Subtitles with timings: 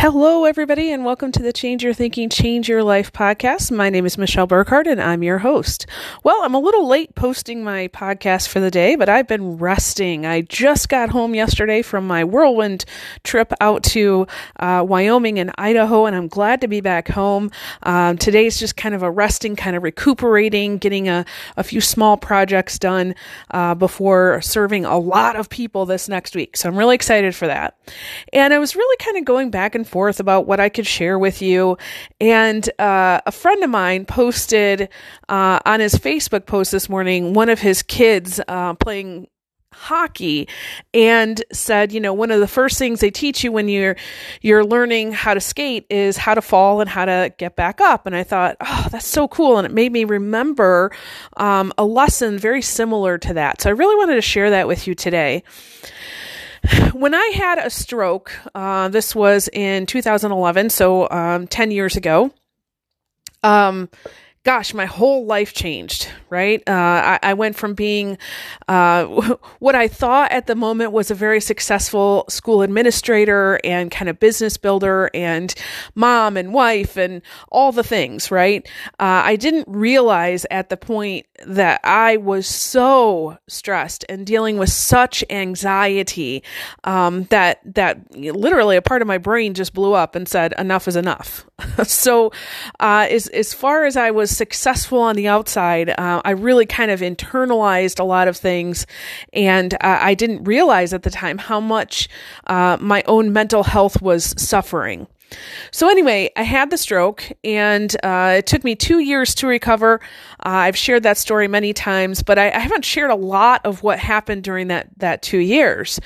[0.00, 3.72] Hello, everybody, and welcome to the Change Your Thinking, Change Your Life podcast.
[3.72, 5.86] My name is Michelle Burkhardt, and I'm your host.
[6.22, 10.24] Well, I'm a little late posting my podcast for the day, but I've been resting.
[10.24, 12.84] I just got home yesterday from my whirlwind
[13.24, 14.28] trip out to
[14.60, 17.50] uh, Wyoming and Idaho, and I'm glad to be back home.
[17.82, 21.24] Um, today's just kind of a resting, kind of recuperating, getting a,
[21.56, 23.16] a few small projects done
[23.50, 26.56] uh, before serving a lot of people this next week.
[26.56, 27.76] So I'm really excited for that.
[28.32, 31.18] And I was really kind of going back and forth about what I could share
[31.18, 31.78] with you.
[32.20, 34.88] And uh, a friend of mine posted
[35.28, 39.28] uh, on his Facebook post this morning one of his kids uh, playing
[39.78, 40.48] hockey
[40.92, 43.96] and said you know one of the first things they teach you when you're
[44.40, 48.06] you're learning how to skate is how to fall and how to get back up.
[48.06, 49.58] And i thought oh that's so cool.
[49.58, 50.90] And it made me remember
[51.36, 53.62] um, a lesson very similar to that.
[53.62, 55.42] So i really wanted to share that with you today
[56.92, 62.32] when I had a stroke, uh, this was in 2011, so um, 10 years ago.
[63.42, 63.88] Um,
[64.44, 66.62] gosh, my whole life changed, right?
[66.66, 68.18] Uh, I, I, went from being
[68.66, 69.04] uh,
[69.58, 74.18] what I thought at the moment was a very successful school administrator and kind of
[74.18, 75.54] business builder and
[75.94, 78.66] mom and wife and all the things, right?
[78.98, 84.70] Uh, I didn't realize at the point that I was so stressed and dealing with
[84.70, 86.42] such anxiety
[86.84, 90.88] um, that that literally a part of my brain just blew up and said, "Enough
[90.88, 91.46] is enough."
[91.84, 92.32] so,
[92.80, 96.90] uh, as as far as I was successful on the outside, uh, I really kind
[96.90, 98.86] of internalized a lot of things,
[99.34, 102.08] and uh, I didn't realize at the time how much
[102.46, 105.06] uh, my own mental health was suffering.
[105.70, 110.00] So, anyway, I had the stroke and uh, it took me two years to recover.
[110.40, 113.82] Uh, I've shared that story many times, but I, I, haven't shared a lot of
[113.82, 116.00] what happened during that, that two years.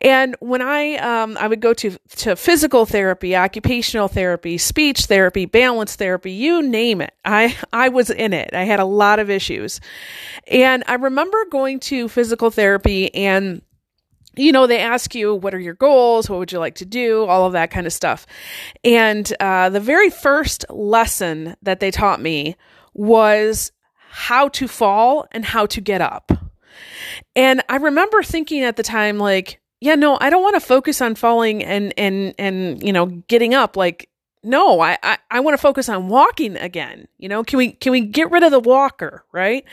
[0.00, 5.44] And when I um, I would go to to physical therapy, occupational therapy, speech therapy,
[5.44, 7.14] balance therapy, you name it.
[7.24, 8.50] I I was in it.
[8.52, 9.80] I had a lot of issues.
[10.46, 13.62] And I remember going to physical therapy and
[14.36, 16.30] you know, they ask you, what are your goals?
[16.30, 17.24] What would you like to do?
[17.24, 18.24] All of that kind of stuff.
[18.84, 22.54] And uh, the very first lesson that they taught me
[22.94, 23.72] was
[24.10, 26.30] how to fall and how to get up.
[27.34, 31.00] And I remember thinking at the time, like, yeah, no, I don't want to focus
[31.00, 33.76] on falling and and and you know getting up.
[33.76, 34.08] Like,
[34.42, 37.06] no, I I, I want to focus on walking again.
[37.18, 39.64] You know, can we can we get rid of the walker, right?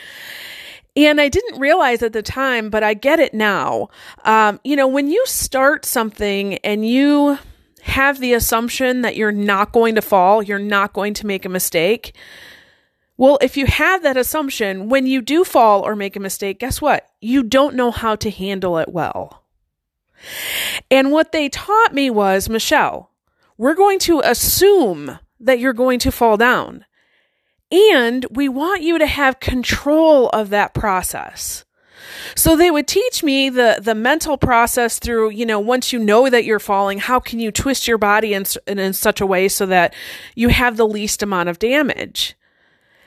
[0.96, 3.88] And I didn't realize at the time, but I get it now.
[4.24, 7.38] Um, you know, when you start something and you
[7.82, 11.50] have the assumption that you're not going to fall, you're not going to make a
[11.50, 12.14] mistake.
[13.18, 16.80] Well, if you have that assumption, when you do fall or make a mistake, guess
[16.80, 17.10] what?
[17.20, 19.42] You don't know how to handle it well.
[20.90, 23.10] And what they taught me was Michelle,
[23.58, 26.84] we're going to assume that you're going to fall down.
[27.70, 31.64] And we want you to have control of that process.
[32.34, 36.30] So they would teach me the the mental process through, you know, once you know
[36.30, 39.48] that you're falling, how can you twist your body in, in, in such a way
[39.48, 39.94] so that
[40.34, 42.35] you have the least amount of damage?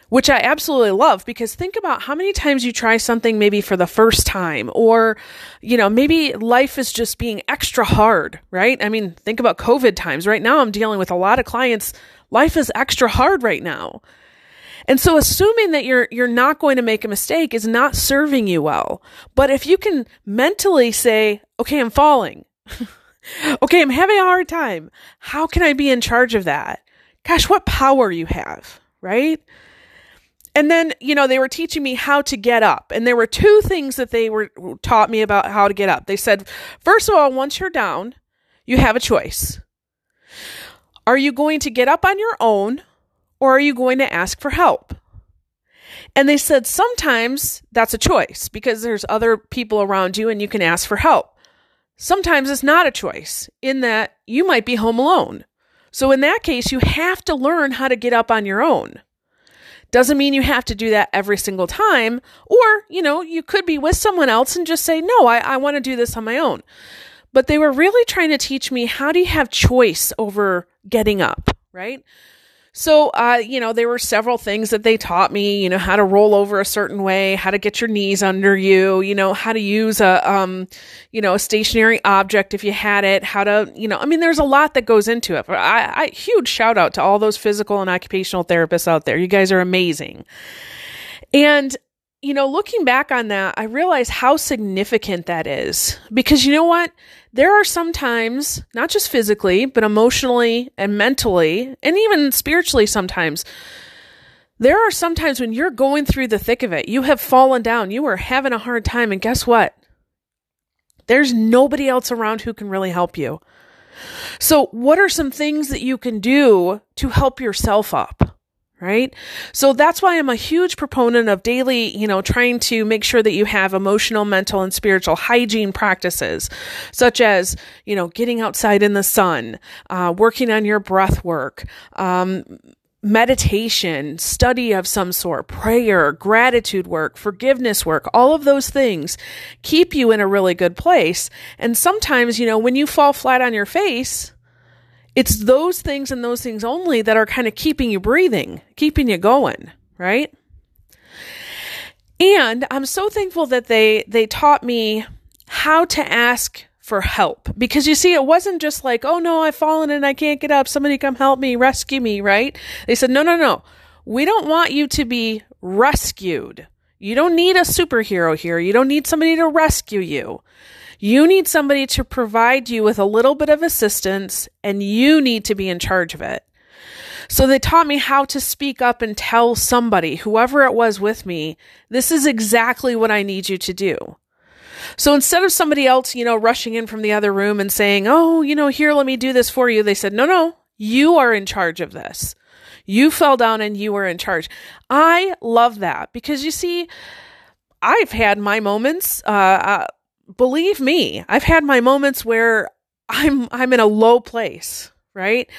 [0.10, 3.78] Which I absolutely love because think about how many times you try something maybe for
[3.78, 5.18] the first time or,
[5.62, 8.84] you know, maybe life is just being extra hard, right?
[8.84, 10.28] I mean, think about COVID times.
[10.28, 11.94] Right now, I'm dealing with a lot of clients.
[12.32, 14.02] Life is extra hard right now.
[14.88, 18.48] And so assuming that you're you're not going to make a mistake is not serving
[18.48, 19.04] you well.
[19.36, 22.46] But if you can mentally say, "Okay, I'm falling."
[23.62, 24.90] okay, I'm having a hard time.
[25.20, 26.82] How can I be in charge of that?
[27.24, 29.40] Gosh, what power you have, right?
[30.56, 32.92] And then you know they were teaching me how to get up.
[32.94, 34.52] And there were two things that they were
[34.82, 36.06] taught me about how to get up.
[36.06, 36.48] They said
[36.80, 38.16] first of all once you're down
[38.66, 39.60] you have a choice.
[41.08, 42.84] Are you going to get up on your own
[43.40, 44.94] or are you going to ask for help?
[46.16, 50.48] And they said sometimes that's a choice because there's other people around you and you
[50.48, 51.36] can ask for help.
[51.98, 55.46] Sometimes it's not a choice in that you might be home alone.
[55.92, 59.02] So in that case you have to learn how to get up on your own
[59.92, 62.22] doesn't mean you have to do that every single time.
[62.46, 65.58] Or, you know, you could be with someone else and just say, no, I, I
[65.58, 66.62] want to do this on my own.
[67.34, 71.22] But they were really trying to teach me how do you have choice over getting
[71.22, 72.04] up, right?
[72.80, 75.98] So, uh, you know, there were several things that they taught me, you know, how
[75.98, 79.34] to roll over a certain way, how to get your knees under you, you know,
[79.34, 80.66] how to use a, um,
[81.12, 84.22] you know, a stationary object if you had it, how to, you know, I mean,
[84.22, 85.44] there's a lot that goes into it.
[85.50, 89.18] I, I huge shout out to all those physical and occupational therapists out there.
[89.18, 90.24] You guys are amazing.
[91.34, 91.76] And
[92.22, 95.98] you know, looking back on that, I realize how significant that is.
[96.14, 96.92] Because you know what?
[97.32, 103.46] There are sometimes, not just physically, but emotionally and mentally, and even spiritually sometimes,
[104.58, 107.92] there are sometimes when you're going through the thick of it, you have fallen down,
[107.92, 109.76] you are having a hard time, and guess what?
[111.08, 113.40] There's nobody else around who can really help you.
[114.40, 118.39] So, what are some things that you can do to help yourself up?
[118.82, 119.14] Right?
[119.54, 123.24] So that's why I'm a huge proponent of daily, you know, trying to make sure
[123.24, 126.50] that you have emotional, mental, and spiritual hygiene practices,
[126.92, 127.56] such as,
[127.86, 129.60] you know, getting outside in the sun,
[129.90, 132.44] uh, working on your breath work, um,
[133.02, 139.18] meditation, study of some sort, prayer, gratitude work, forgiveness work, all of those things
[139.62, 141.30] keep you in a really good place.
[141.58, 144.34] And sometimes, you know, when you fall flat on your face,
[145.16, 149.10] it's those things and those things only that are kind of keeping you breathing, keeping
[149.10, 150.34] you going, right?
[152.20, 155.06] And I'm so thankful that they they taught me
[155.48, 159.56] how to ask for help because you see it wasn't just like, "Oh no, I've
[159.56, 160.68] fallen and I can't get up.
[160.68, 162.58] Somebody come help me, rescue me," right?
[162.88, 163.64] They said, "No, no, no.
[164.06, 166.68] We don't want you to be rescued.
[166.98, 168.60] You don't need a superhero here.
[168.60, 170.42] You don't need somebody to rescue you.
[171.00, 175.46] You need somebody to provide you with a little bit of assistance and you need
[175.46, 176.44] to be in charge of it.
[177.30, 181.26] So they taught me how to speak up and tell somebody, whoever it was with
[181.26, 181.58] me,
[181.90, 184.18] this is exactly what I need you to do.
[184.98, 188.08] So instead of somebody else, you know, rushing in from the other room and saying,
[188.08, 191.16] Oh, you know, here, let me do this for you, they said, No, no, you
[191.16, 192.36] are in charge of this.
[192.86, 194.50] You fell down and you were in charge.
[194.90, 196.90] I love that because you see,
[197.82, 199.22] I've had my moments.
[199.26, 199.86] Uh, uh,
[200.38, 202.70] believe me, I've had my moments where
[203.10, 205.50] I'm I'm in a low place, right?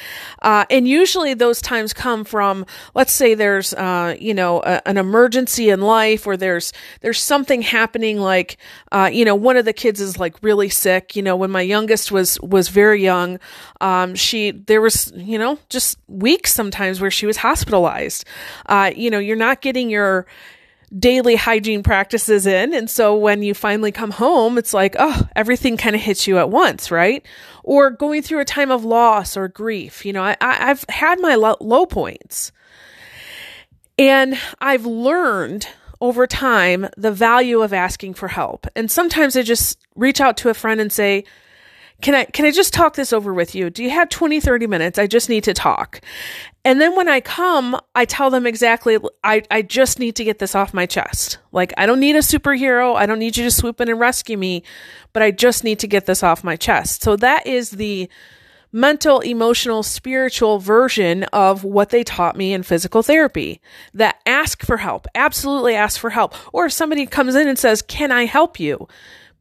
[0.40, 2.64] Uh, and usually those times come from,
[2.94, 7.62] let's say there's, uh, you know, a, an emergency in life, or there's there's something
[7.62, 8.56] happening, like,
[8.93, 11.17] uh, you know, one of the kids is like really sick.
[11.17, 13.40] You know, when my youngest was was very young,
[13.81, 18.25] um, she there was, you know, just weeks sometimes where she was hospitalized.
[18.67, 20.26] Uh, you know, you're not getting your
[20.96, 22.75] daily hygiene practices in.
[22.75, 26.38] And so when you finally come home, it's like, oh, everything kind of hits you
[26.38, 27.25] at once, right?
[27.62, 30.04] Or going through a time of loss or grief.
[30.04, 32.52] You know, I, I've had my low, low points.
[33.98, 35.69] And I've learned
[36.00, 38.66] over time the value of asking for help.
[38.75, 41.25] And sometimes I just reach out to a friend and say,
[42.00, 43.70] can I can I just talk this over with you?
[43.70, 44.99] Do you have 20 30 minutes?
[44.99, 46.00] I just need to talk.
[46.64, 50.38] And then when I come, I tell them exactly I I just need to get
[50.38, 51.38] this off my chest.
[51.52, 52.97] Like I don't need a superhero.
[52.97, 54.62] I don't need you to swoop in and rescue me,
[55.12, 57.02] but I just need to get this off my chest.
[57.02, 58.08] So that is the
[58.73, 63.61] mental, emotional, spiritual version of what they taught me in physical therapy.
[63.94, 65.06] That ask for help.
[65.14, 66.35] Absolutely ask for help.
[66.55, 68.88] Or if somebody comes in and says, "Can I help you?"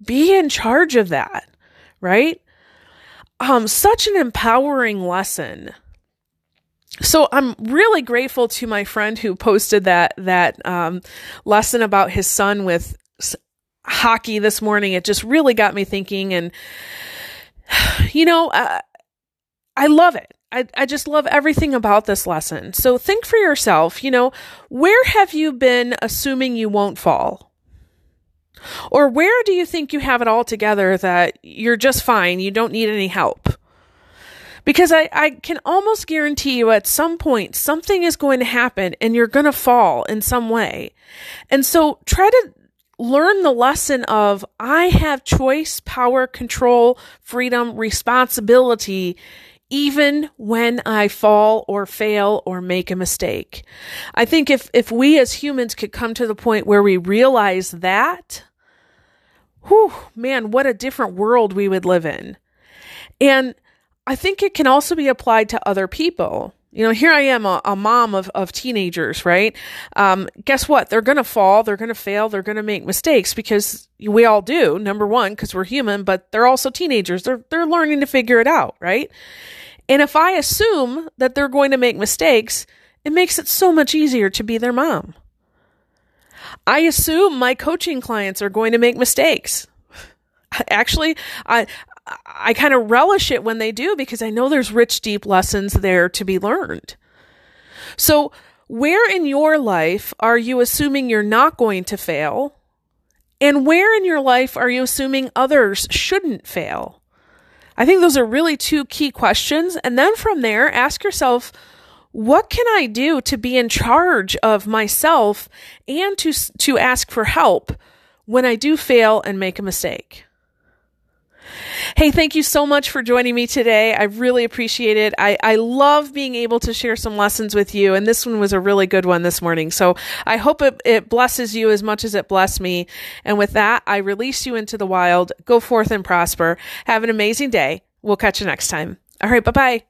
[0.04, 1.48] Be in charge of that,
[2.00, 2.42] right?
[3.40, 5.72] Um, such an empowering lesson.
[7.02, 11.02] So I'm really grateful to my friend who posted that that um,
[11.46, 12.98] lesson about his son with
[13.86, 14.94] hockey this morning.
[14.94, 16.52] It just really got me thinking, and
[18.12, 18.80] you know, uh,
[19.78, 20.34] I love it.
[20.52, 22.74] I, I just love everything about this lesson.
[22.74, 24.32] So think for yourself, you know,
[24.70, 27.49] where have you been assuming you won't fall?
[28.92, 32.52] Or where do you think you have it all together that you're just fine, you
[32.52, 33.50] don't need any help?
[34.66, 38.96] Because I, I can almost guarantee you at some point something is going to happen
[39.02, 40.92] and you're going to fall in some way.
[41.50, 42.54] And so try to
[43.00, 49.18] learn the lesson of I have choice, power, control, freedom, responsibility,
[49.70, 53.64] even when I fall or fail or make a mistake.
[54.14, 57.72] I think if, if we as humans could come to the point where we realize
[57.72, 58.44] that,
[59.68, 62.38] whew, man, what a different world we would live in.
[63.22, 63.56] And
[64.08, 66.54] I think it can also be applied to other people.
[66.72, 69.56] You know, here I am, a, a mom of, of teenagers, right?
[69.96, 70.90] Um, guess what?
[70.90, 74.26] They're going to fall, they're going to fail, they're going to make mistakes because we
[74.26, 74.78] all do.
[74.78, 77.24] Number one, because we're human, but they're also teenagers.
[77.24, 79.10] They're they're learning to figure it out, right?
[79.88, 82.68] And if I assume that they're going to make mistakes,
[83.04, 85.16] it makes it so much easier to be their mom.
[86.70, 89.66] I assume my coaching clients are going to make mistakes.
[90.70, 91.66] Actually, I
[92.28, 95.74] I kind of relish it when they do because I know there's rich deep lessons
[95.74, 96.96] there to be learned.
[97.98, 98.32] So,
[98.68, 102.56] where in your life are you assuming you're not going to fail?
[103.42, 107.02] And where in your life are you assuming others shouldn't fail?
[107.78, 109.76] I think those are really two key questions.
[109.78, 111.52] And then from there, ask yourself,
[112.12, 115.48] what can I do to be in charge of myself
[115.88, 117.74] and to, to ask for help
[118.26, 120.26] when I do fail and make a mistake?
[121.96, 123.94] Hey, thank you so much for joining me today.
[123.94, 125.14] I really appreciate it.
[125.18, 128.54] I, I love being able to share some lessons with you, and this one was
[128.54, 129.72] a really good one this morning.
[129.72, 132.88] So I hope it, it blesses you as much as it blessed me.
[133.24, 135.32] And with that, I release you into the wild.
[135.46, 136.58] Go forth and prosper.
[136.86, 137.82] Have an amazing day.
[138.02, 138.98] We'll catch you next time.
[139.22, 139.89] All right, bye bye.